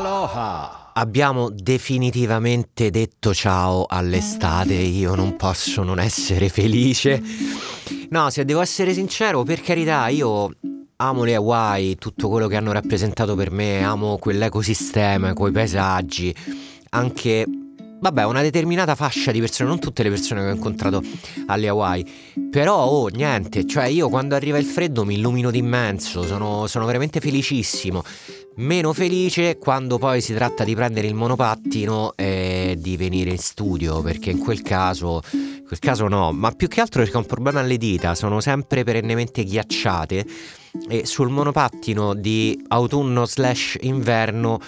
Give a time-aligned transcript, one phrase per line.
[0.00, 0.92] Aloha!
[0.94, 7.22] Abbiamo definitivamente detto ciao all'estate, io non posso non essere felice.
[8.08, 10.52] No, se devo essere sincero, per carità, io
[10.96, 16.34] amo le Hawaii, tutto quello che hanno rappresentato per me, amo quell'ecosistema, quei paesaggi,
[16.90, 17.44] anche
[18.00, 21.02] vabbè, una determinata fascia di persone, non tutte le persone che ho incontrato
[21.46, 22.04] alle Hawaii,
[22.50, 27.20] però oh, niente, cioè io quando arriva il freddo mi illumino d'immenso, sono, sono veramente
[27.20, 28.02] felicissimo.
[28.56, 34.02] Meno felice quando poi si tratta di prendere il monopattino e di venire in studio,
[34.02, 37.26] perché in quel caso, in quel caso no, ma più che altro perché ho un
[37.26, 40.26] problema alle dita, sono sempre perennemente ghiacciate
[40.88, 44.60] e sul monopattino di autunno slash inverno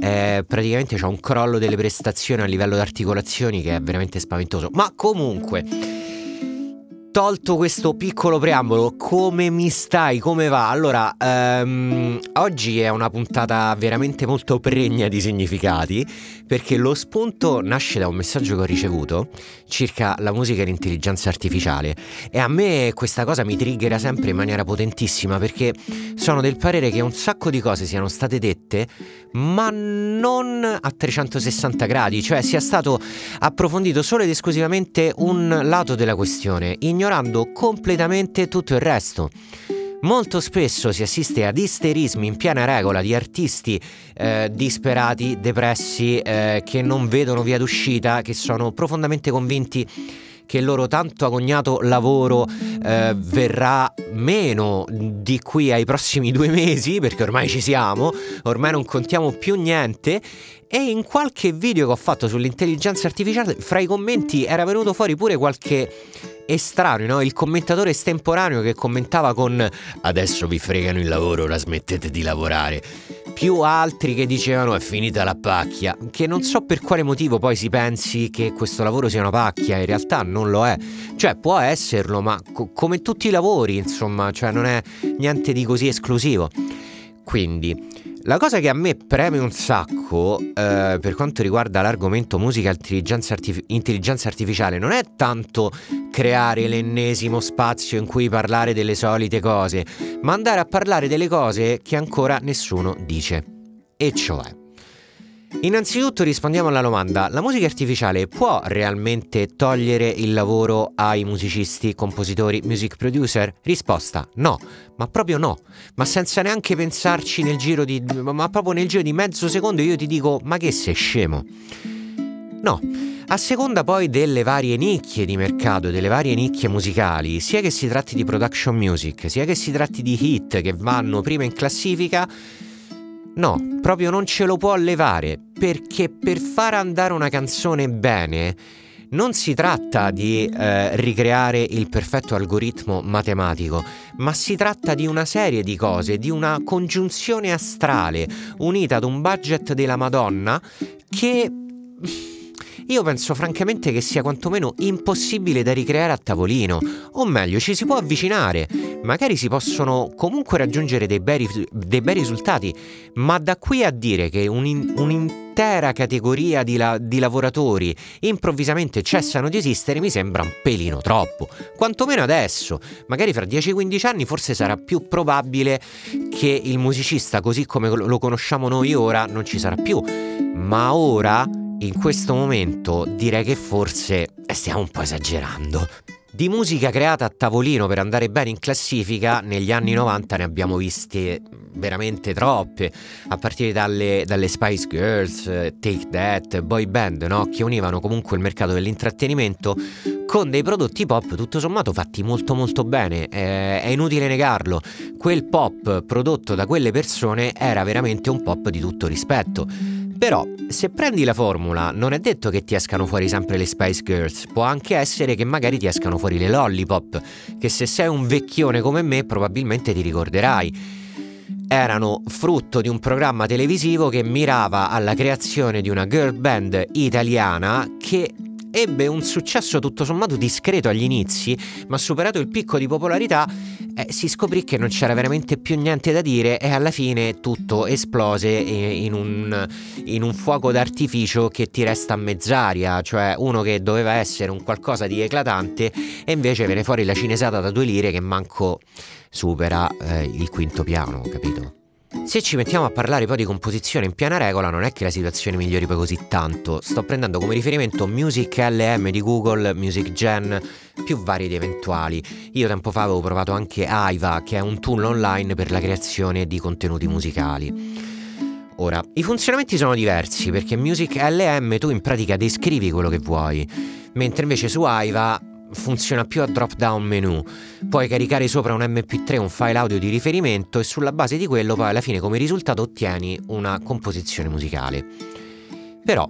[0.00, 4.68] eh, praticamente c'è un crollo delle prestazioni a livello di articolazioni che è veramente spaventoso.
[4.72, 5.64] Ma comunque,
[7.16, 10.18] tolto questo piccolo preambolo, come mi stai?
[10.18, 10.68] Come va?
[10.68, 16.06] Allora, um, oggi è una puntata veramente molto pregna di significati
[16.46, 19.28] perché lo spunto nasce da un messaggio che ho ricevuto
[19.66, 21.96] circa la musica e l'intelligenza artificiale
[22.30, 25.74] e a me questa cosa mi triggera sempre in maniera potentissima perché
[26.14, 28.86] sono del parere che un sacco di cose siano state dette
[29.32, 32.98] ma non a 360 gradi, cioè sia stato
[33.40, 37.05] approfondito solo ed esclusivamente un lato della questione, ignorando
[37.52, 39.30] completamente tutto il resto.
[40.02, 43.80] Molto spesso si assiste ad isterismi in piena regola di artisti
[44.14, 49.86] eh, disperati, depressi, eh, che non vedono via d'uscita, che sono profondamente convinti
[50.46, 57.00] che il loro tanto agognato lavoro eh, verrà meno di qui ai prossimi due mesi,
[57.00, 58.12] perché ormai ci siamo,
[58.44, 60.22] ormai non contiamo più niente.
[60.68, 65.14] E in qualche video che ho fatto sull'intelligenza artificiale, fra i commenti era venuto fuori
[65.14, 65.88] pure qualche
[66.46, 67.20] estraneo, no?
[67.20, 69.68] il commentatore estemporaneo che commentava con
[70.02, 72.82] adesso vi fregano il lavoro, ora smettete di lavorare.
[73.32, 77.54] Più altri che dicevano è finita la pacchia, che non so per quale motivo poi
[77.54, 80.76] si pensi che questo lavoro sia una pacchia, in realtà non lo è.
[81.16, 84.82] Cioè può esserlo, ma co- come tutti i lavori, insomma, cioè non è
[85.18, 86.48] niente di così esclusivo.
[87.24, 87.95] Quindi,
[88.26, 93.34] la cosa che a me preme un sacco eh, per quanto riguarda l'argomento musica intelligenza,
[93.34, 95.70] artif- intelligenza artificiale non è tanto
[96.10, 99.84] creare l'ennesimo spazio in cui parlare delle solite cose,
[100.22, 103.44] ma andare a parlare delle cose che ancora nessuno dice.
[103.96, 104.65] E cioè,
[105.62, 112.60] Innanzitutto rispondiamo alla domanda, la musica artificiale può realmente togliere il lavoro ai musicisti, compositori,
[112.64, 113.52] music producer?
[113.62, 114.58] Risposta no,
[114.96, 115.58] ma proprio no,
[115.94, 118.00] ma senza neanche pensarci nel giro di...
[118.00, 121.44] ma proprio nel giro di mezzo secondo io ti dico ma che sei scemo?
[122.62, 122.80] No,
[123.28, 127.88] a seconda poi delle varie nicchie di mercato, delle varie nicchie musicali, sia che si
[127.88, 132.28] tratti di production music, sia che si tratti di hit che vanno prima in classifica,
[133.36, 138.56] No, proprio non ce lo può levare, perché per far andare una canzone bene
[139.10, 143.84] non si tratta di eh, ricreare il perfetto algoritmo matematico,
[144.16, 148.26] ma si tratta di una serie di cose, di una congiunzione astrale
[148.58, 150.60] unita ad un budget della Madonna
[151.08, 151.50] che
[152.88, 156.78] io penso francamente che sia quantomeno impossibile da ricreare a tavolino,
[157.12, 158.68] o meglio ci si può avvicinare,
[159.02, 162.72] magari si possono comunque raggiungere dei bei, dei bei risultati,
[163.14, 169.48] ma da qui a dire che un, un'intera categoria di, la, di lavoratori improvvisamente cessano
[169.48, 174.76] di esistere mi sembra un pelino troppo, quantomeno adesso, magari fra 10-15 anni forse sarà
[174.76, 175.80] più probabile
[176.30, 180.00] che il musicista così come lo conosciamo noi ora non ci sarà più,
[180.54, 185.86] ma ora in questo momento direi che forse stiamo un po' esagerando.
[186.30, 190.76] Di musica creata a tavolino per andare bene in classifica, negli anni 90 ne abbiamo
[190.76, 191.40] viste
[191.76, 192.92] veramente troppe,
[193.28, 197.48] a partire dalle, dalle Spice Girls, Take That, boy band, no?
[197.50, 199.76] che univano comunque il mercato dell'intrattenimento
[200.26, 204.80] con dei prodotti pop tutto sommato fatti molto molto bene, eh, è inutile negarlo,
[205.16, 209.66] quel pop prodotto da quelle persone era veramente un pop di tutto rispetto.
[210.18, 214.02] Però, se prendi la formula, non è detto che ti escano fuori sempre le Spice
[214.02, 217.20] Girls, può anche essere che magari ti escano fuori le Lollipop,
[217.58, 221.04] che se sei un vecchione come me probabilmente ti ricorderai.
[221.68, 227.86] Erano frutto di un programma televisivo che mirava alla creazione di una girl band italiana
[227.98, 228.32] che
[228.76, 231.56] ebbe un successo tutto sommato discreto agli inizi,
[231.88, 233.48] ma superato il picco di popolarità
[233.94, 237.86] eh, si scoprì che non c'era veramente più niente da dire e alla fine tutto
[237.86, 239.66] esplose in un,
[240.04, 244.62] in un fuoco d'artificio che ti resta a mezz'aria, cioè uno che doveva essere un
[244.62, 245.90] qualcosa di eclatante
[246.26, 248.80] e invece viene fuori la cinesata da due lire che manco
[249.30, 251.85] supera eh, il quinto piano, capito?
[252.24, 255.10] Se ci mettiamo a parlare poi di composizione in piena regola, non è che la
[255.10, 256.80] situazione migliori poi così tanto.
[256.82, 260.60] Sto prendendo come riferimento Music LM di Google, Music Gen,
[261.04, 262.22] più vari ed eventuali.
[262.52, 266.46] Io tempo fa avevo provato anche Aiva, che è un tool online per la creazione
[266.46, 268.14] di contenuti musicali.
[268.76, 273.66] Ora, i funzionamenti sono diversi perché Music LM tu in pratica descrivi quello che vuoi,
[274.14, 275.40] mentre invece su Aiva
[275.72, 277.42] funziona più a drop down menu.
[277.88, 281.74] Puoi caricare sopra un MP3 un file audio di riferimento e sulla base di quello
[281.74, 285.04] poi alla fine come risultato ottieni una composizione musicale.
[286.04, 286.28] Però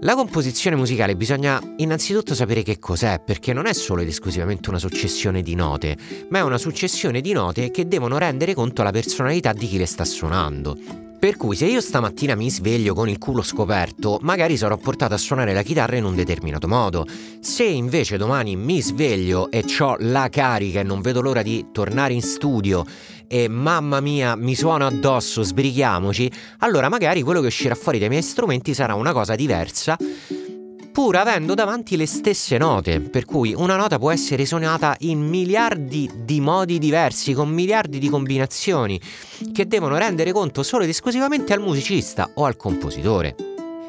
[0.00, 4.78] la composizione musicale bisogna innanzitutto sapere che cos'è, perché non è solo ed esclusivamente una
[4.78, 5.96] successione di note,
[6.28, 9.86] ma è una successione di note che devono rendere conto alla personalità di chi le
[9.86, 11.07] sta suonando.
[11.18, 15.16] Per cui se io stamattina mi sveglio con il culo scoperto, magari sarò portato a
[15.16, 17.04] suonare la chitarra in un determinato modo.
[17.40, 22.12] Se invece domani mi sveglio e ho la carica e non vedo l'ora di tornare
[22.12, 22.84] in studio
[23.26, 28.22] e mamma mia mi suono addosso, sbrichiamoci, allora magari quello che uscirà fuori dai miei
[28.22, 29.96] strumenti sarà una cosa diversa
[30.98, 36.10] pur avendo davanti le stesse note, per cui una nota può essere suonata in miliardi
[36.24, 39.00] di modi diversi, con miliardi di combinazioni,
[39.52, 43.36] che devono rendere conto solo ed esclusivamente al musicista o al compositore.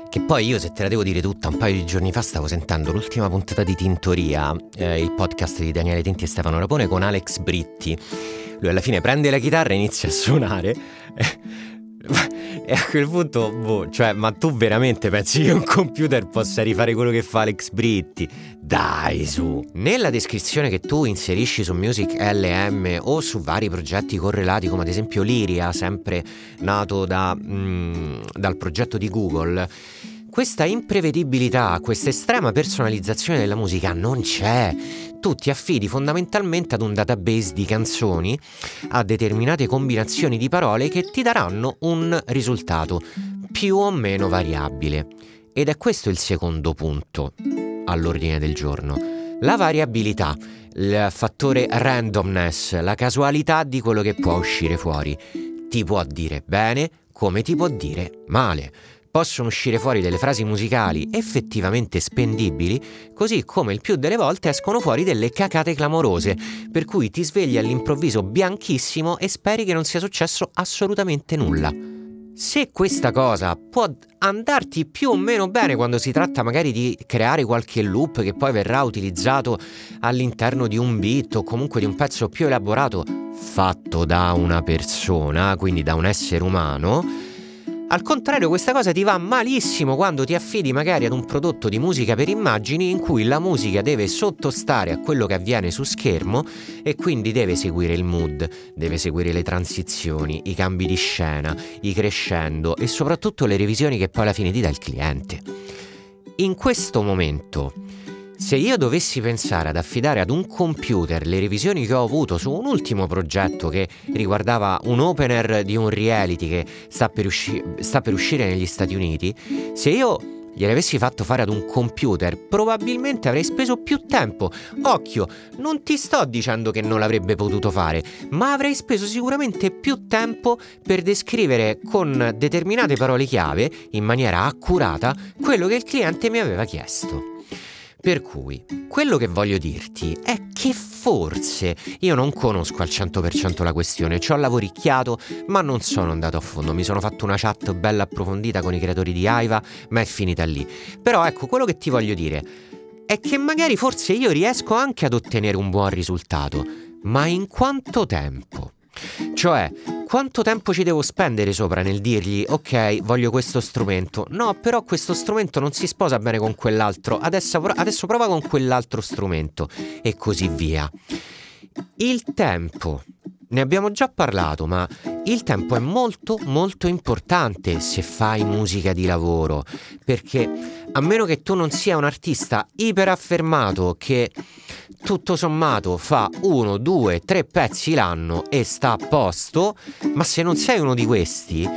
[0.08, 2.46] Che poi io, se te la devo dire tutta, un paio di giorni fa stavo
[2.46, 7.02] sentendo l'ultima puntata di Tintoria, eh, il podcast di Daniele Tinti e Stefano Rapone con
[7.02, 7.98] Alex Britti.
[8.60, 10.76] Lui alla fine prende la chitarra e inizia a suonare.
[12.70, 16.94] E a quel punto, boh, cioè, ma tu veramente pensi che un computer possa rifare
[16.94, 18.30] quello che fa Alex Britti?
[18.60, 19.66] Dai, su!
[19.74, 24.88] Nella descrizione che tu inserisci su Music LM o su vari progetti correlati, come ad
[24.88, 26.24] esempio Liria, sempre
[26.60, 29.68] nato da, mm, dal progetto di Google,
[30.40, 34.74] questa imprevedibilità, questa estrema personalizzazione della musica non c'è.
[35.20, 38.40] Tu ti affidi fondamentalmente ad un database di canzoni,
[38.92, 43.02] a determinate combinazioni di parole che ti daranno un risultato
[43.52, 45.08] più o meno variabile.
[45.52, 47.34] Ed è questo il secondo punto
[47.84, 48.98] all'ordine del giorno.
[49.42, 50.38] La variabilità,
[50.76, 55.18] il fattore randomness, la casualità di quello che può uscire fuori.
[55.70, 58.72] Ti può dire bene come ti può dire male
[59.12, 62.82] possono uscire fuori delle frasi musicali effettivamente spendibili,
[63.14, 66.38] così come il più delle volte escono fuori delle cacate clamorose,
[66.72, 71.72] per cui ti svegli all'improvviso bianchissimo e speri che non sia successo assolutamente nulla.
[72.40, 73.86] Se questa cosa può
[74.20, 78.54] andarti più o meno bene quando si tratta magari di creare qualche loop che poi
[78.54, 79.58] verrà utilizzato
[80.00, 83.04] all'interno di un beat o comunque di un pezzo più elaborato
[83.34, 87.04] fatto da una persona, quindi da un essere umano,
[87.92, 91.80] al contrario, questa cosa ti va malissimo quando ti affidi magari ad un prodotto di
[91.80, 96.46] musica per immagini in cui la musica deve sottostare a quello che avviene su schermo
[96.84, 101.92] e quindi deve seguire il mood, deve seguire le transizioni, i cambi di scena, i
[101.94, 105.42] crescendo e soprattutto le revisioni che poi alla fine ti dà il cliente.
[106.36, 107.74] In questo momento
[108.40, 112.50] se io dovessi pensare ad affidare ad un computer le revisioni che ho avuto su
[112.50, 118.00] un ultimo progetto che riguardava un opener di un reality che sta per, usci- sta
[118.00, 119.36] per uscire negli Stati Uniti,
[119.74, 120.18] se io
[120.54, 124.50] gliele avessi fatto fare ad un computer, probabilmente avrei speso più tempo.
[124.84, 125.28] Occhio,
[125.58, 130.58] non ti sto dicendo che non l'avrebbe potuto fare, ma avrei speso sicuramente più tempo
[130.82, 136.64] per descrivere con determinate parole chiave, in maniera accurata, quello che il cliente mi aveva
[136.64, 137.39] chiesto.
[138.02, 143.74] Per cui, quello che voglio dirti è che forse io non conosco al 100% la
[143.74, 146.74] questione, ci ho lavoricchiato, ma non sono andato a fondo.
[146.74, 150.46] Mi sono fatto una chat bella approfondita con i creatori di Aiva, ma è finita
[150.46, 150.66] lì.
[151.02, 152.42] Però ecco, quello che ti voglio dire
[153.06, 156.66] è che magari forse io riesco anche ad ottenere un buon risultato,
[157.04, 158.72] ma in quanto tempo?
[159.34, 159.72] Cioè,
[160.06, 164.26] quanto tempo ci devo spendere sopra nel dirgli ok, voglio questo strumento?
[164.30, 169.02] No, però questo strumento non si sposa bene con quell'altro, adesso, adesso prova con quell'altro
[169.02, 169.70] strumento
[170.02, 170.90] e così via.
[171.96, 173.04] Il tempo.
[173.52, 174.88] Ne abbiamo già parlato, ma
[175.24, 179.64] il tempo è molto molto importante se fai musica di lavoro,
[180.06, 180.48] perché
[180.92, 184.30] a meno che tu non sia un artista iperaffermato che
[185.04, 189.76] tutto sommato fa uno, due, tre pezzi l'anno e sta a posto,
[190.14, 191.68] ma se non sei uno di questi,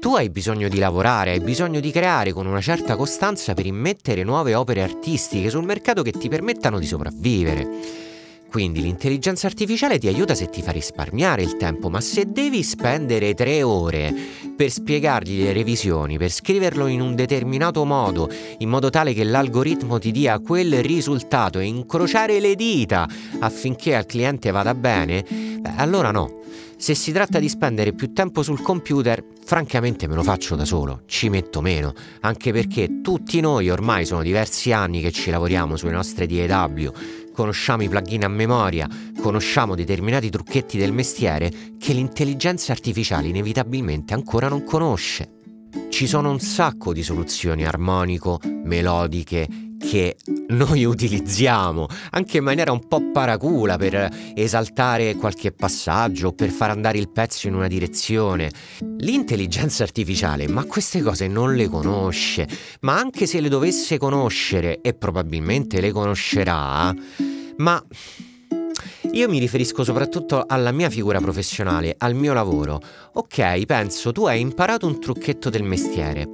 [0.00, 4.24] tu hai bisogno di lavorare, hai bisogno di creare con una certa costanza per immettere
[4.24, 8.10] nuove opere artistiche sul mercato che ti permettano di sopravvivere.
[8.52, 13.32] Quindi l'intelligenza artificiale ti aiuta se ti fa risparmiare il tempo, ma se devi spendere
[13.32, 14.14] tre ore
[14.54, 18.28] per spiegargli le revisioni, per scriverlo in un determinato modo,
[18.58, 24.04] in modo tale che l'algoritmo ti dia quel risultato e incrociare le dita affinché al
[24.04, 26.40] cliente vada bene, beh, allora no.
[26.76, 31.02] Se si tratta di spendere più tempo sul computer, francamente me lo faccio da solo,
[31.06, 35.92] ci metto meno, anche perché tutti noi ormai sono diversi anni che ci lavoriamo sulle
[35.92, 36.92] nostre DAW,
[37.32, 38.88] conosciamo i plugin a memoria,
[39.20, 45.40] conosciamo determinati trucchetti del mestiere che l'intelligenza artificiale inevitabilmente ancora non conosce.
[45.88, 49.48] Ci sono un sacco di soluzioni armonico, melodiche,
[49.82, 50.16] che
[50.48, 56.70] noi utilizziamo anche in maniera un po' paracula per esaltare qualche passaggio o per far
[56.70, 58.50] andare il pezzo in una direzione.
[58.98, 62.48] L'intelligenza artificiale, ma queste cose non le conosce,
[62.80, 66.94] ma anche se le dovesse conoscere, e probabilmente le conoscerà,
[67.56, 67.84] ma
[69.12, 72.80] io mi riferisco soprattutto alla mia figura professionale, al mio lavoro.
[73.14, 76.28] Ok, penso tu hai imparato un trucchetto del mestiere,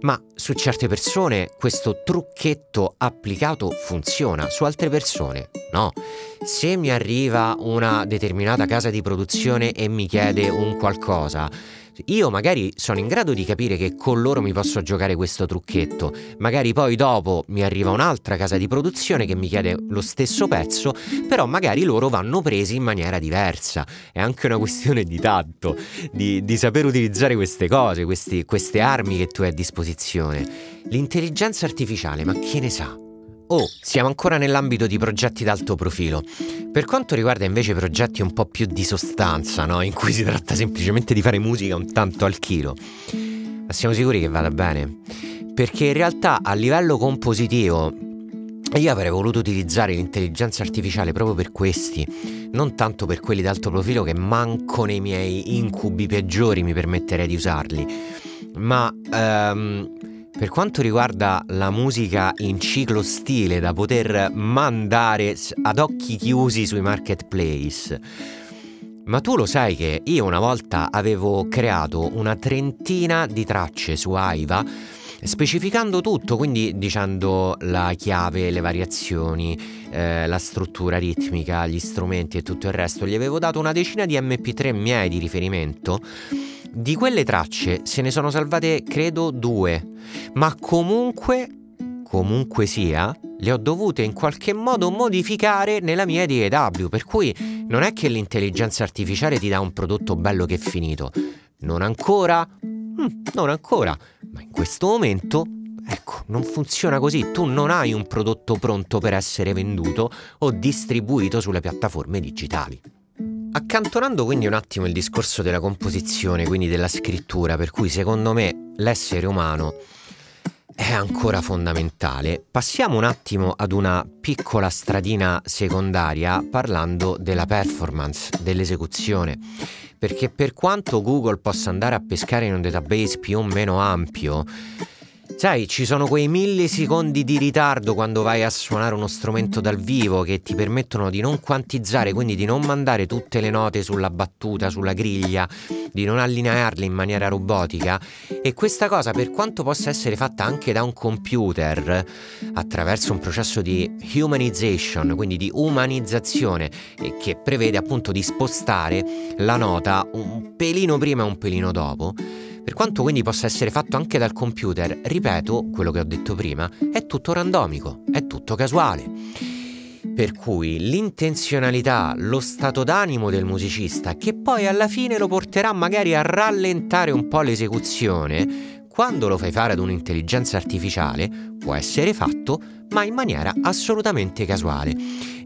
[0.00, 5.90] ma su certe persone questo trucchetto applicato funziona, su altre persone no.
[6.44, 11.50] Se mi arriva una determinata casa di produzione e mi chiede un qualcosa,
[12.06, 16.12] io magari sono in grado di capire che con loro mi posso giocare questo trucchetto,
[16.38, 20.94] magari poi dopo mi arriva un'altra casa di produzione che mi chiede lo stesso pezzo,
[21.28, 23.86] però magari loro vanno presi in maniera diversa.
[24.12, 25.76] È anche una questione di tatto,
[26.10, 30.80] di, di saper utilizzare queste cose, questi, queste armi che tu hai a disposizione.
[30.88, 33.10] L'intelligenza artificiale, ma chi ne sa?
[33.54, 36.22] Oh, siamo ancora nell'ambito di progetti d'alto profilo.
[36.72, 39.82] Per quanto riguarda invece progetti un po' più di sostanza, no?
[39.82, 42.74] in cui si tratta semplicemente di fare musica un tanto al chilo,
[43.66, 45.00] ma siamo sicuri che vada bene?
[45.52, 47.92] Perché in realtà a livello compositivo
[48.74, 52.06] io avrei voluto utilizzare l'intelligenza artificiale proprio per questi,
[52.52, 57.34] non tanto per quelli d'alto profilo che manco nei miei incubi peggiori mi permetterei di
[57.34, 57.86] usarli,
[58.54, 58.90] ma...
[59.12, 66.66] Um, per quanto riguarda la musica in ciclo stile da poter mandare ad occhi chiusi
[66.66, 68.00] sui marketplace,
[69.04, 74.12] ma tu lo sai che io una volta avevo creato una trentina di tracce su
[74.12, 74.64] Aiva
[75.24, 79.56] specificando tutto, quindi dicendo la chiave, le variazioni,
[79.90, 83.06] eh, la struttura ritmica, gli strumenti e tutto il resto.
[83.06, 86.00] Gli avevo dato una decina di MP3 miei di riferimento
[86.72, 89.86] di quelle tracce se ne sono salvate credo due,
[90.34, 91.48] ma comunque,
[92.02, 97.34] comunque sia, le ho dovute in qualche modo modificare nella mia DAW, per cui
[97.68, 101.10] non è che l'intelligenza artificiale ti dà un prodotto bello che è finito.
[101.58, 102.46] Non ancora?
[102.64, 103.96] Mm, non ancora,
[104.32, 105.44] ma in questo momento
[105.84, 111.40] Ecco, non funziona così, tu non hai un prodotto pronto per essere venduto o distribuito
[111.40, 112.80] sulle piattaforme digitali.
[113.54, 118.72] Accantonando quindi un attimo il discorso della composizione, quindi della scrittura, per cui secondo me
[118.76, 119.74] l'essere umano
[120.74, 129.38] è ancora fondamentale, passiamo un attimo ad una piccola stradina secondaria parlando della performance, dell'esecuzione,
[129.98, 134.44] perché per quanto Google possa andare a pescare in un database più o meno ampio,
[135.36, 140.22] Sai, ci sono quei millisecondi di ritardo quando vai a suonare uno strumento dal vivo
[140.22, 144.70] che ti permettono di non quantizzare, quindi di non mandare tutte le note sulla battuta,
[144.70, 145.48] sulla griglia,
[145.92, 148.00] di non allinearle in maniera robotica.
[148.40, 152.04] E questa cosa, per quanto possa essere fatta anche da un computer,
[152.54, 156.70] attraverso un processo di humanization, quindi di umanizzazione,
[157.20, 159.04] che prevede appunto di spostare
[159.38, 162.14] la nota un pelino prima e un pelino dopo,
[162.64, 166.70] per quanto quindi possa essere fatto anche dal computer, ripeto quello che ho detto prima,
[166.92, 169.04] è tutto randomico, è tutto casuale.
[170.14, 176.14] Per cui l'intenzionalità, lo stato d'animo del musicista, che poi alla fine lo porterà magari
[176.14, 182.60] a rallentare un po' l'esecuzione, quando lo fai fare ad un'intelligenza artificiale, può essere fatto,
[182.90, 184.94] ma in maniera assolutamente casuale.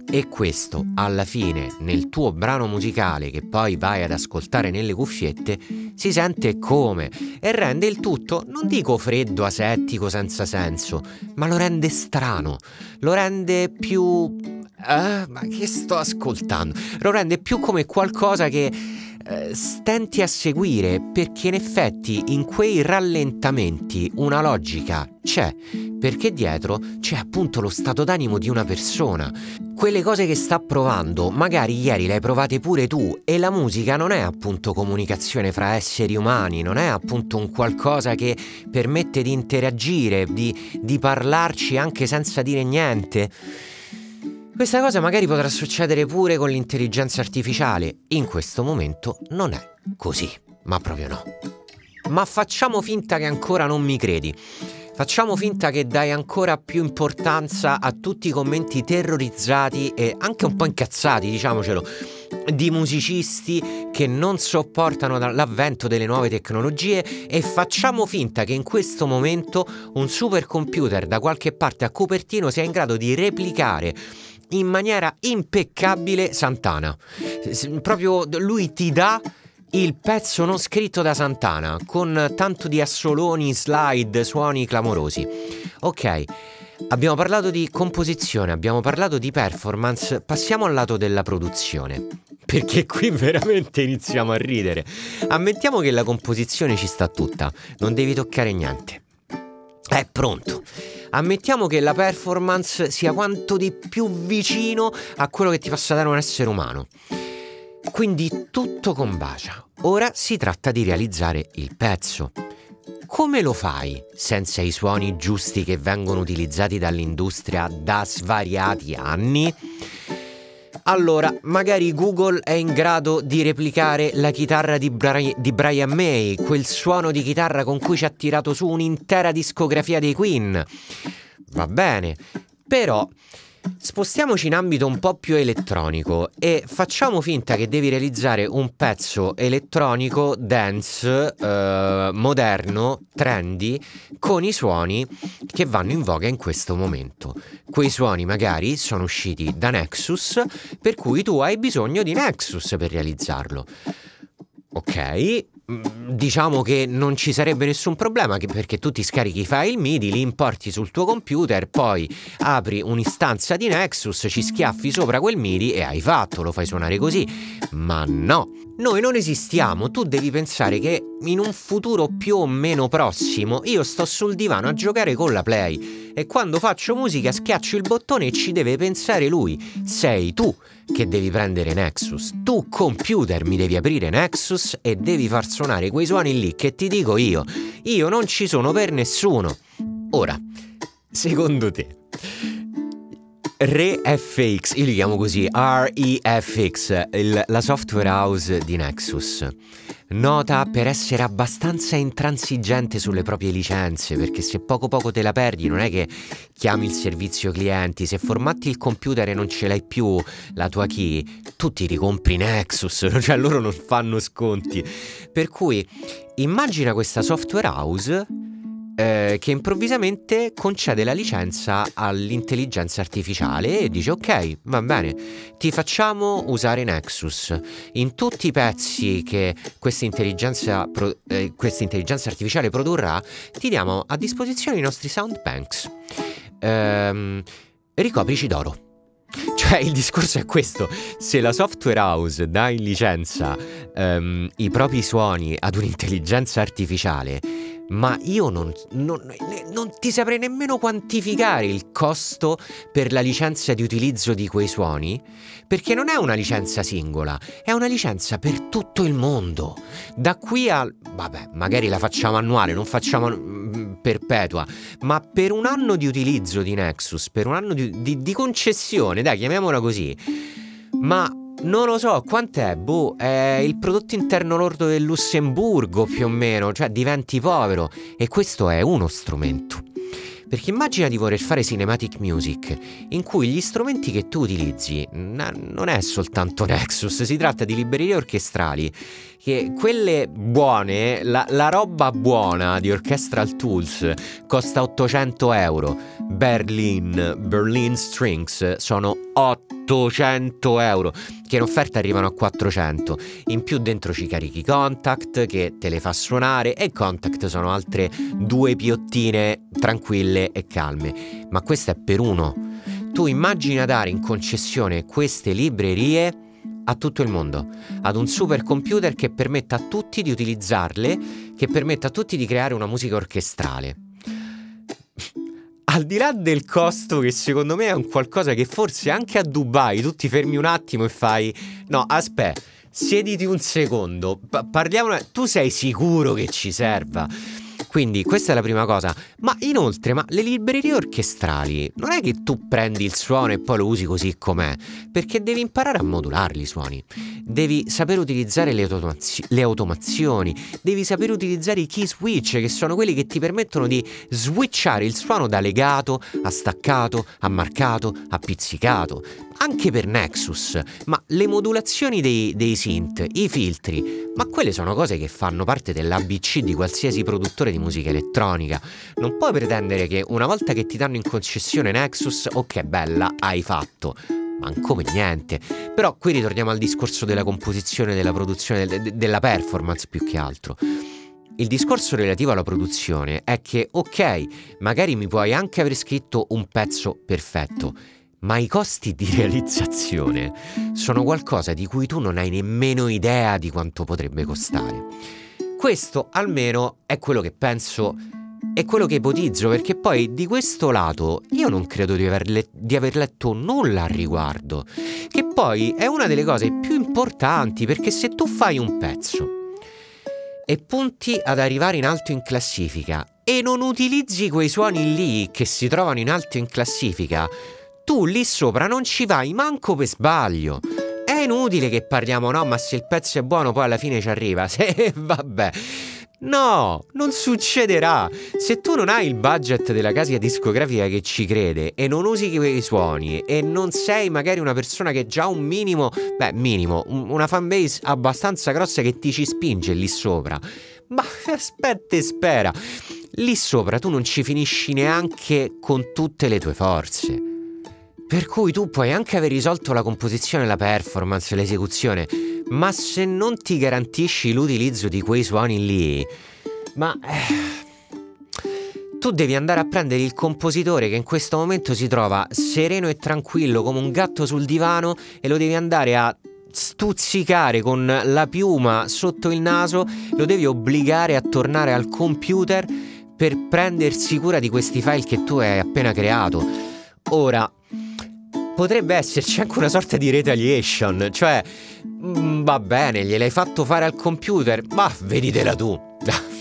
[0.08, 5.58] E questo, alla fine, nel tuo brano musicale che poi vai ad ascoltare nelle cuffiette,
[5.94, 11.00] si sente come e rende il tutto, non dico freddo, asettico, senza senso,
[11.36, 12.56] ma lo rende strano,
[12.98, 14.34] lo rende più...
[14.78, 16.76] Eh, ma che sto ascoltando?
[16.98, 18.70] Lo rende più come qualcosa che
[19.28, 25.52] eh, stenti a seguire perché in effetti in quei rallentamenti una logica c'è,
[25.98, 29.32] perché dietro c'è appunto lo stato d'animo di una persona.
[29.74, 33.96] Quelle cose che sta provando, magari ieri le hai provate pure tu e la musica
[33.96, 38.36] non è appunto comunicazione fra esseri umani, non è appunto un qualcosa che
[38.70, 43.28] permette di interagire, di, di parlarci anche senza dire niente.
[44.56, 48.04] Questa cosa magari potrà succedere pure con l'intelligenza artificiale.
[48.08, 50.30] In questo momento non è così,
[50.62, 51.22] ma proprio no.
[52.08, 54.34] Ma facciamo finta che ancora non mi credi.
[54.94, 60.56] Facciamo finta che dai ancora più importanza a tutti i commenti terrorizzati e anche un
[60.56, 61.86] po' incazzati, diciamocelo,
[62.54, 69.06] di musicisti che non sopportano l'avvento delle nuove tecnologie e facciamo finta che in questo
[69.06, 73.94] momento un supercomputer da qualche parte a Cupertino sia in grado di replicare
[74.50, 76.96] in maniera impeccabile Santana.
[77.82, 79.20] Proprio lui ti dà
[79.70, 85.26] il pezzo non scritto da Santana, con tanto di assoloni, slide, suoni clamorosi.
[85.80, 86.24] Ok,
[86.88, 92.06] abbiamo parlato di composizione, abbiamo parlato di performance, passiamo al lato della produzione.
[92.46, 94.84] Perché qui veramente iniziamo a ridere.
[95.26, 99.05] Ammettiamo che la composizione ci sta tutta, non devi toccare niente.
[99.88, 100.62] È pronto.
[101.10, 106.08] Ammettiamo che la performance sia quanto di più vicino a quello che ti possa dare
[106.08, 106.88] un essere umano.
[107.90, 109.64] Quindi tutto combacia.
[109.82, 112.32] Ora si tratta di realizzare il pezzo.
[113.06, 119.54] Come lo fai senza i suoni giusti che vengono utilizzati dall'industria da svariati anni?
[120.88, 126.36] Allora, magari Google è in grado di replicare la chitarra di, Bri- di, Brian May,
[126.36, 130.64] quel suono di chitarra con cui ci ha tirato su un'intera discografia dei Queen.
[131.54, 132.14] Va bene,
[132.68, 133.08] però
[133.86, 139.36] Spostiamoci in ambito un po' più elettronico e facciamo finta che devi realizzare un pezzo
[139.36, 143.80] elettronico dance eh, moderno, trendy,
[144.18, 145.06] con i suoni
[145.46, 147.40] che vanno in voga in questo momento.
[147.70, 150.42] Quei suoni magari sono usciti da Nexus,
[150.82, 153.64] per cui tu hai bisogno di Nexus per realizzarlo.
[154.72, 160.12] Ok, diciamo che non ci sarebbe nessun problema perché tu ti scarichi i file MIDI,
[160.12, 162.08] li importi sul tuo computer, poi
[162.38, 166.98] apri un'istanza di Nexus, ci schiaffi sopra quel MIDI e hai fatto, lo fai suonare
[166.98, 167.26] così.
[167.72, 172.88] Ma no, noi non esistiamo, tu devi pensare che in un futuro più o meno
[172.88, 177.76] prossimo io sto sul divano a giocare con la Play e quando faccio musica schiaccio
[177.76, 179.58] il bottone e ci deve pensare lui.
[179.84, 180.54] Sei tu
[180.92, 182.30] che devi prendere Nexus.
[182.42, 186.88] Tu computer mi devi aprire Nexus e devi far suonare quei suoni lì che ti
[186.88, 187.44] dico io.
[187.82, 189.56] Io non ci sono per nessuno.
[190.10, 190.38] Ora,
[191.10, 192.04] secondo te
[193.58, 199.48] ReFX, io li chiamo così, REFX, il, la software house di Nexus,
[200.08, 205.68] nota per essere abbastanza intransigente sulle proprie licenze, perché se poco poco te la perdi
[205.68, 206.08] non è che
[206.52, 210.20] chiami il servizio clienti, se formatti il computer e non ce l'hai più
[210.54, 211.24] la tua key,
[211.56, 214.84] tu ti ricompri Nexus, cioè loro non fanno sconti.
[215.32, 215.86] Per cui
[216.36, 218.26] immagina questa software house
[218.96, 225.14] eh, che improvvisamente concede la licenza all'intelligenza artificiale e dice ok, va bene,
[225.58, 227.60] ti facciamo usare Nexus.
[227.92, 233.22] In tutti i pezzi che questa intelligenza, pro, eh, questa intelligenza artificiale produrrà,
[233.58, 235.90] ti diamo a disposizione i nostri sound banks.
[236.60, 237.42] Ehm,
[237.94, 238.84] ricoprici d'oro.
[239.56, 243.56] Cioè il discorso è questo, se la software house dà in licenza
[243.94, 247.40] um, i propri suoni ad un'intelligenza artificiale,
[247.88, 249.20] ma io non, non,
[249.72, 252.58] non, ti saprei nemmeno quantificare il costo
[252.92, 255.22] per la licenza di utilizzo di quei suoni,
[255.66, 259.76] perché non è una licenza singola, è una licenza per tutto il mondo.
[260.16, 260.86] Da qui a...
[261.14, 264.66] vabbè, magari la facciamo annuale, non facciamo mm, perpetua,
[265.00, 269.22] ma per un anno di utilizzo di Nexus, per un anno di, di, di concessione,
[269.22, 270.16] dai, chiamiamola così,
[271.00, 271.30] ma
[271.62, 272.76] non lo so, quant'è?
[272.76, 277.90] Boh, è il prodotto interno lordo del Lussemburgo più o meno, cioè diventi povero.
[278.16, 279.82] E questo è uno strumento.
[280.48, 285.88] Perché immagina di voler fare cinematic music, in cui gli strumenti che tu utilizzi non
[285.88, 288.92] è soltanto Nexus, si tratta di librerie orchestrali,
[289.46, 294.12] che quelle buone, la, la roba buona di Orchestral Tools
[294.48, 301.12] costa 800 euro, Berlin, Berlin Strings sono 800 euro,
[301.46, 303.16] che in offerta arrivano a 400.
[303.44, 308.10] In più dentro ci carichi Contact che te le fa suonare e Contact sono altre
[308.34, 311.46] due piottine tranquille e calme.
[311.50, 312.52] Ma questo è per uno.
[313.12, 316.45] Tu immagina dare in concessione queste librerie
[316.88, 317.68] a tutto il mondo,
[318.02, 321.18] ad un supercomputer che permetta a tutti di utilizzarle,
[321.56, 323.96] che permetta a tutti di creare una musica orchestrale
[325.96, 329.42] al di là del costo, che secondo me è un qualcosa che forse anche a
[329.42, 331.54] Dubai tu ti fermi un attimo e fai:
[331.88, 334.38] No, aspetta, siediti un secondo,
[334.70, 335.16] parliamo.
[335.32, 337.26] Tu sei sicuro che ci serva?
[337.96, 339.16] Quindi questa è la prima cosa.
[339.38, 343.78] Ma inoltre, ma le librerie orchestrali non è che tu prendi il suono e poi
[343.78, 344.76] lo usi così com'è,
[345.10, 347.02] perché devi imparare a modularli i suoni.
[347.42, 352.96] Devi saper utilizzare le, automazio- le automazioni, devi saper utilizzare i key switch, che sono
[352.96, 358.38] quelli che ti permettono di switchare il suono da legato a staccato, a marcato, a
[358.38, 359.22] pizzicato.
[359.58, 365.18] Anche per Nexus, ma le modulazioni dei, dei synth, i filtri, ma quelle sono cose
[365.18, 368.80] che fanno parte dell'ABC di qualsiasi produttore di musica elettronica.
[369.16, 373.62] Non puoi pretendere che una volta che ti danno in concessione Nexus, ok bella, hai
[373.62, 374.14] fatto
[374.58, 375.60] manco per niente.
[375.94, 380.76] Però qui ritorniamo al discorso della composizione, della produzione, de- della performance più che altro.
[381.58, 386.66] Il discorso relativo alla produzione è che, ok, magari mi puoi anche aver scritto un
[386.66, 387.94] pezzo perfetto,
[388.46, 390.52] ma i costi di realizzazione
[390.92, 395.04] sono qualcosa di cui tu non hai nemmeno idea di quanto potrebbe costare.
[395.76, 398.14] Questo almeno è quello che penso
[398.72, 402.68] e quello che ipotizzo, perché poi di questo lato io non credo di aver, le-
[402.70, 404.84] di aver letto nulla al riguardo,
[405.28, 409.48] che poi è una delle cose più importanti, perché se tu fai un pezzo
[410.64, 415.64] e punti ad arrivare in alto in classifica e non utilizzi quei suoni lì che
[415.64, 417.48] si trovano in alto in classifica,
[418.06, 420.78] tu lì sopra non ci vai manco per sbaglio.
[421.24, 424.28] È inutile che parliamo, no, ma se il pezzo è buono poi alla fine ci
[424.28, 424.68] arriva.
[424.70, 425.70] Se vabbè.
[426.38, 428.30] No, non succederà.
[428.56, 432.54] Se tu non hai il budget della casa discografica che ci crede e non usi
[432.54, 437.48] quei suoni e non sei magari una persona che già un minimo, beh, minimo, una
[437.48, 440.56] fanbase abbastanza grossa che ti ci spinge lì sopra.
[441.08, 442.72] Ma aspetta e spera.
[443.32, 447.55] Lì sopra tu non ci finisci neanche con tutte le tue forze.
[448.28, 452.26] Per cui tu puoi anche aver risolto la composizione, la performance, l'esecuzione,
[452.70, 456.26] ma se non ti garantisci l'utilizzo di quei suoni lì,
[456.94, 457.16] ma...
[457.22, 457.84] Eh,
[459.18, 463.16] tu devi andare a prendere il compositore che in questo momento si trova sereno e
[463.16, 466.36] tranquillo come un gatto sul divano e lo devi andare a
[466.70, 470.04] stuzzicare con la piuma sotto il naso,
[470.36, 472.86] lo devi obbligare a tornare al computer
[473.36, 476.64] per prendersi cura di questi file che tu hai appena creato.
[477.30, 477.68] Ora,
[478.76, 481.62] potrebbe esserci anche una sorta di retaliation, cioè
[482.06, 485.98] mm, va bene, gliel'hai fatto fare al computer, ma veditela tu.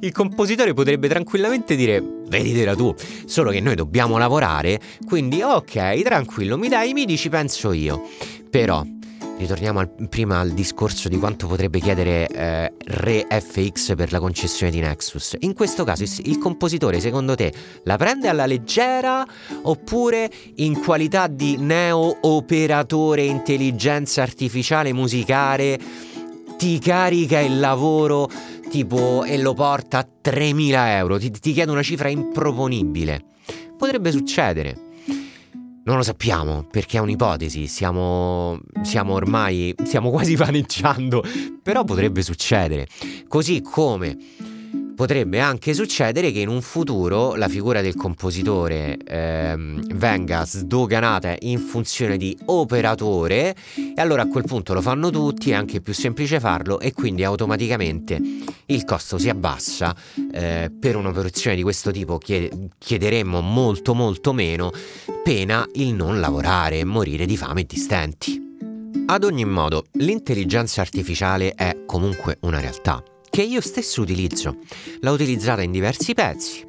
[0.00, 2.92] Il compositore potrebbe tranquillamente dire veditela tu,
[3.24, 8.02] solo che noi dobbiamo lavorare, quindi ok, tranquillo, mi dai, mi dici penso io.
[8.50, 8.84] Però
[9.38, 14.72] Ritorniamo al, prima al discorso di quanto potrebbe chiedere eh, Re FX per la concessione
[14.72, 15.36] di Nexus.
[15.40, 19.26] In questo caso il, compositore secondo te la prende alla leggera
[19.62, 25.78] oppure in qualità di neo operatore intelligenza artificiale musicale
[26.56, 28.30] ti carica il lavoro
[28.70, 33.22] tipo e lo porta a 3.000 euro, ti, ti chiede una cifra improponibile.
[33.76, 34.85] Potrebbe succedere.
[35.86, 41.22] Non lo sappiamo perché è un'ipotesi, siamo, siamo ormai, stiamo quasi vaneggiando,
[41.62, 42.88] però potrebbe succedere.
[43.28, 44.18] Così come
[44.96, 51.58] potrebbe anche succedere che in un futuro la figura del compositore ehm, venga sdoganata in
[51.58, 56.40] funzione di operatore e allora a quel punto lo fanno tutti, è anche più semplice
[56.40, 58.20] farlo e quindi automaticamente
[58.66, 59.94] il costo si abbassa.
[60.32, 64.72] Eh, per un'operazione di questo tipo chiederemmo molto molto meno,
[65.22, 68.44] pena il non lavorare e morire di fame e di stenti.
[69.08, 73.02] Ad ogni modo, l'intelligenza artificiale è comunque una realtà
[73.36, 74.60] che io stesso utilizzo.
[75.00, 76.64] L'ho utilizzata in diversi pezzi,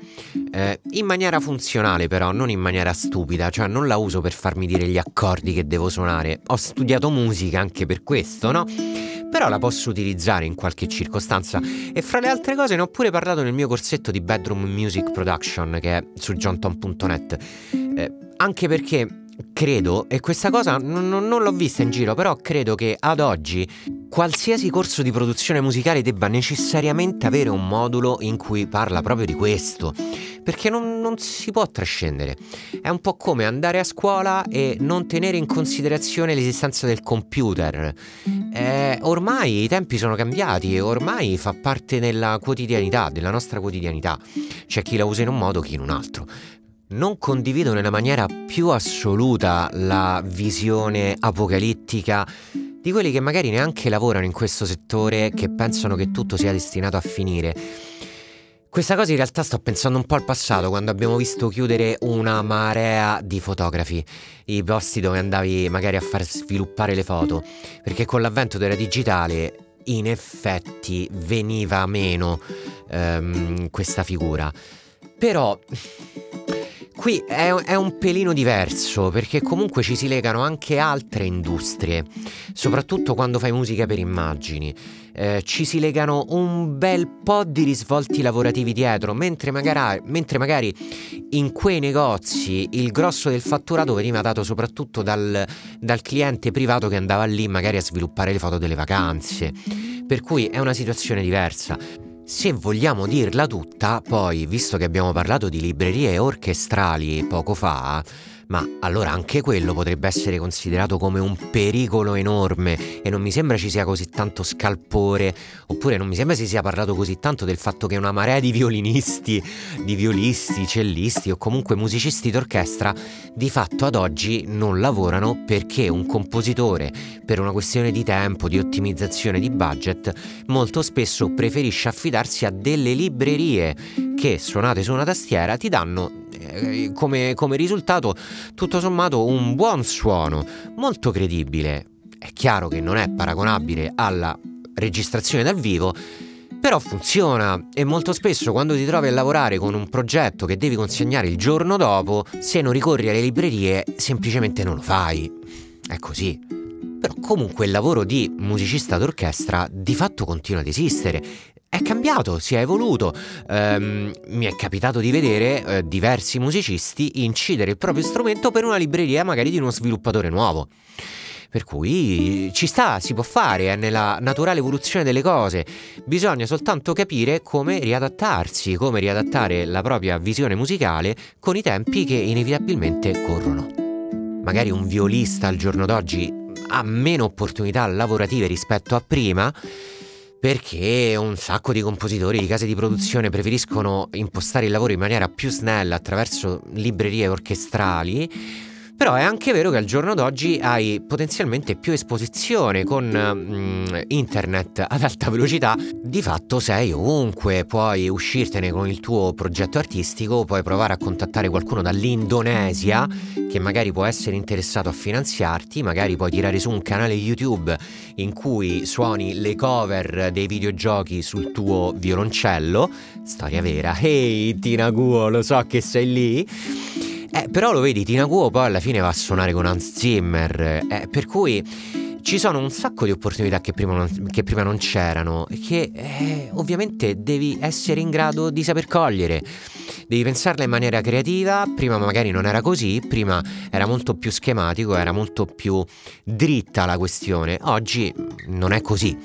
[0.52, 4.68] eh, in maniera funzionale però, non in maniera stupida, cioè non la uso per farmi
[4.68, 6.42] dire gli accordi che devo suonare.
[6.48, 8.66] Ho studiato musica anche per questo, no?
[9.32, 11.62] Però la posso utilizzare in qualche circostanza
[11.94, 15.12] e fra le altre cose ne ho pure parlato nel mio corsetto di Bedroom Music
[15.12, 17.38] Production che è su johnton.net.
[17.96, 19.08] Eh, anche perché
[19.54, 23.68] credo, e questa cosa non, non, l'ho vista in giro, però credo che ad oggi
[24.10, 29.34] qualsiasi corso di produzione musicale debba necessariamente avere un modulo in cui parla proprio di
[29.34, 29.94] questo,
[30.44, 32.36] perché non, non si può trascendere.
[32.82, 37.94] È un po' come andare a scuola e non tenere in considerazione l'esistenza del computer.
[38.54, 44.18] Eh, ormai i tempi sono cambiati e ormai fa parte della quotidianità, della nostra quotidianità.
[44.66, 46.26] C'è chi la usa in un modo, chi in un altro
[46.90, 52.26] non condivido nella maniera più assoluta la visione apocalittica
[52.82, 56.98] di quelli che magari neanche lavorano in questo settore, che pensano che tutto sia destinato
[56.98, 57.56] a finire.
[58.70, 62.42] Questa cosa in realtà sto pensando un po' al passato, quando abbiamo visto chiudere una
[62.44, 64.04] marea di fotografi,
[64.46, 67.44] i posti dove andavi magari a far sviluppare le foto,
[67.84, 72.40] perché con l'avvento della digitale in effetti veniva meno
[72.92, 74.52] um, questa figura.
[75.18, 75.58] Però
[76.98, 82.04] Qui è, è, un pelino diverso perché comunque ci si legano anche altre industrie,
[82.54, 84.74] soprattutto quando fai musica per immagini.
[85.14, 90.74] Eh, ci si legano un bel po' di risvolti lavorativi dietro, mentre magari, mentre magari
[91.30, 95.46] in quei negozi il grosso del fatturato veniva dato soprattutto dal,
[95.80, 99.54] dal cliente privato che andava lì magari a sviluppare le foto delle vacanze.
[100.06, 102.07] Per cui è una situazione diversa.
[102.30, 108.04] Se vogliamo dirla tutta, poi, visto che abbiamo parlato di librerie orchestrali poco fa,
[108.48, 113.58] ma allora anche quello potrebbe essere considerato come un pericolo enorme e non mi sembra
[113.58, 115.34] ci sia così tanto scalpore,
[115.68, 118.52] oppure non mi sembra si sia parlato così tanto del fatto che una marea di
[118.52, 119.42] violinisti,
[119.84, 122.94] di violisti, cellisti o comunque musicisti d'orchestra
[123.34, 126.92] di fatto ad oggi non lavorano perché un compositore,
[127.26, 130.14] per una questione di tempo, di ottimizzazione di budget,
[130.48, 133.76] molto spesso preferisce affidarsi a delle librerie
[134.16, 136.26] che suonate su una tastiera ti danno
[136.58, 138.16] eh, come, come risultato
[138.56, 141.86] tutto sommato un buon suono, molto credibile.
[142.18, 144.38] È chiaro che non è paragonabile alla
[144.74, 145.94] registrazione dal vivo,
[146.60, 150.76] però funziona e molto spesso quando ti trovi a lavorare con un progetto che devi
[150.76, 155.32] consegnare il giorno dopo, se non ricorri alle librerie semplicemente non lo fai.
[155.88, 156.40] È così.
[157.00, 161.22] Però comunque il lavoro di musicista d'orchestra di fatto continua ad esistere
[161.70, 163.14] è cambiato, si è evoluto.
[163.48, 168.78] Um, mi è capitato di vedere uh, diversi musicisti incidere il proprio strumento per una
[168.78, 170.68] libreria magari di uno sviluppatore nuovo.
[171.50, 175.66] Per cui ci sta, si può fare, è nella naturale evoluzione delle cose.
[176.06, 182.16] Bisogna soltanto capire come riadattarsi, come riadattare la propria visione musicale con i tempi che
[182.16, 183.66] inevitabilmente corrono.
[184.44, 186.32] Magari un violista al giorno d'oggi
[186.70, 189.54] ha meno opportunità lavorative rispetto a prima
[190.40, 195.28] perché un sacco di compositori di case di produzione preferiscono impostare il lavoro in maniera
[195.30, 198.30] più snella attraverso librerie orchestrali
[198.98, 204.84] però è anche vero che al giorno d'oggi hai potenzialmente più esposizione con mm, internet
[204.88, 205.76] ad alta velocità.
[206.04, 211.48] Di fatto sei ovunque, puoi uscirtene con il tuo progetto artistico, puoi provare a contattare
[211.48, 213.08] qualcuno dall'Indonesia
[213.48, 217.78] che magari può essere interessato a finanziarti, magari puoi tirare su un canale YouTube
[218.16, 222.90] in cui suoni le cover dei videogiochi sul tuo violoncello.
[223.24, 223.96] Storia vera.
[223.96, 227.17] Ehi, hey, Tina Guo, lo so che sei lì.
[227.32, 230.86] Eh, però lo vedi, Tina Guo poi alla fine va a suonare con Hans Zimmer,
[230.90, 231.64] eh, per cui
[232.28, 236.50] ci sono un sacco di opportunità che prima non, che prima non c'erano che eh,
[236.56, 239.42] ovviamente devi essere in grado di saper cogliere.
[240.08, 244.96] Devi pensarla in maniera creativa, prima magari non era così, prima era molto più schematico,
[244.96, 245.82] era molto più
[246.24, 248.14] dritta la questione, oggi
[248.48, 249.18] non è così.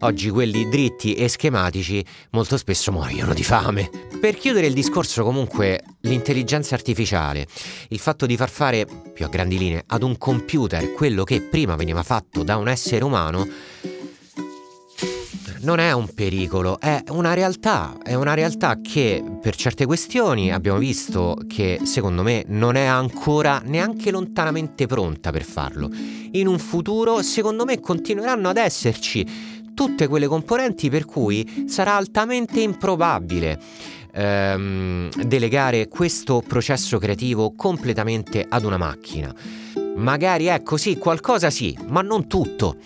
[0.00, 4.09] Oggi quelli dritti e schematici molto spesso muoiono di fame.
[4.20, 7.46] Per chiudere il discorso comunque, l'intelligenza artificiale,
[7.88, 11.74] il fatto di far fare, più a grandi linee, ad un computer quello che prima
[11.74, 13.48] veniva fatto da un essere umano,
[15.62, 20.78] non è un pericolo, è una realtà, è una realtà che per certe questioni abbiamo
[20.78, 25.90] visto che secondo me non è ancora neanche lontanamente pronta per farlo.
[26.32, 29.26] In un futuro secondo me continueranno ad esserci
[29.74, 33.58] tutte quelle componenti per cui sarà altamente improbabile
[34.12, 39.34] ehm, delegare questo processo creativo completamente ad una macchina.
[39.96, 42.76] Magari ecco sì, qualcosa sì, ma non tutto.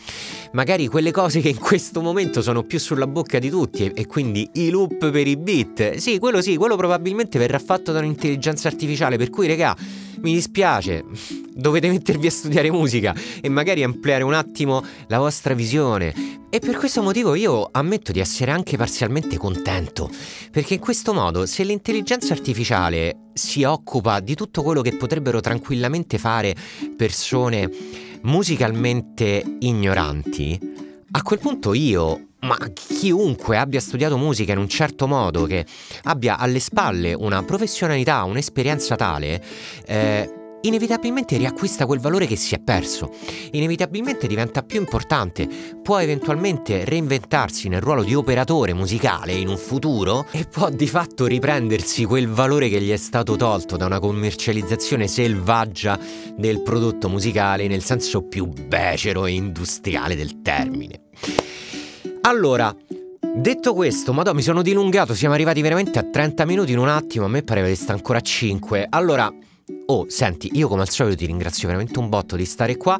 [0.53, 4.07] Magari quelle cose che in questo momento sono più sulla bocca di tutti e, e
[4.07, 5.97] quindi i loop per i beat.
[5.97, 9.77] Sì, quello sì, quello probabilmente verrà fatto da un'intelligenza artificiale, per cui regà,
[10.21, 11.05] mi dispiace,
[11.55, 16.43] dovete mettervi a studiare musica e magari ampliare un attimo la vostra visione.
[16.51, 20.09] E per questo motivo io ammetto di essere anche parzialmente contento,
[20.51, 26.19] perché in questo modo se l'intelligenza artificiale si occupa di tutto quello che potrebbero tranquillamente
[26.19, 26.55] fare
[26.97, 27.69] persone
[28.23, 30.59] musicalmente ignoranti,
[31.11, 35.65] a quel punto io ma chiunque abbia studiato musica in un certo modo, che
[36.05, 39.43] abbia alle spalle una professionalità, un'esperienza tale,
[39.87, 43.11] eh, inevitabilmente riacquista quel valore che si è perso,
[43.53, 45.49] inevitabilmente diventa più importante,
[45.83, 50.27] può eventualmente reinventarsi nel ruolo di operatore musicale in un futuro?
[50.31, 55.07] E può di fatto riprendersi quel valore che gli è stato tolto da una commercializzazione
[55.07, 55.99] selvaggia
[56.37, 61.01] del prodotto musicale nel senso più becero e industriale del termine.
[62.23, 62.75] Allora,
[63.37, 67.27] detto questo, madò, mi sono dilungato, siamo arrivati veramente a 30 minuti in un attimo,
[67.27, 68.87] a me pareva di stare ancora a 5.
[68.89, 69.31] Allora,
[69.87, 72.99] Oh, senti, io come al solito ti ringrazio veramente un botto di stare qua.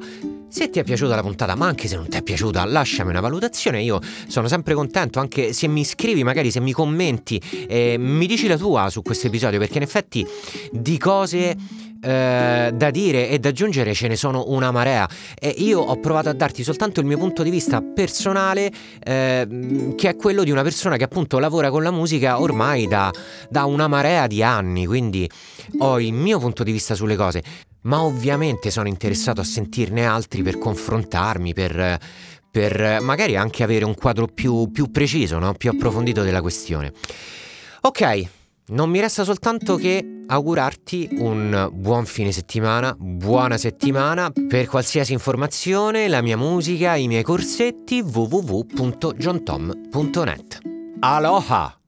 [0.49, 3.21] Se ti è piaciuta la puntata, ma anche se non ti è piaciuta, lasciami una
[3.21, 3.83] valutazione.
[3.83, 8.47] Io sono sempre contento, anche se mi scrivi, magari se mi commenti, eh, mi dici
[8.47, 10.27] la tua su questo episodio, perché in effetti
[10.71, 11.55] di cose
[12.05, 16.29] eh, da dire e da aggiungere ce ne sono una marea e io ho provato
[16.29, 18.71] a darti soltanto il mio punto di vista personale
[19.03, 23.11] eh, che è quello di una persona che appunto lavora con la musica ormai da,
[23.49, 25.29] da una marea di anni quindi
[25.79, 27.43] ho il mio punto di vista sulle cose
[27.83, 31.99] ma ovviamente sono interessato a sentirne altri per confrontarmi per
[32.55, 35.55] per magari anche avere un quadro più, più preciso, no?
[35.55, 36.93] più approfondito della questione.
[37.81, 38.29] Ok,
[38.69, 44.31] non mi resta soltanto che augurarti un buon fine settimana, buona settimana.
[44.31, 50.59] Per qualsiasi informazione, la mia musica, i miei corsetti www.johntom.net.
[51.01, 51.79] Aloha!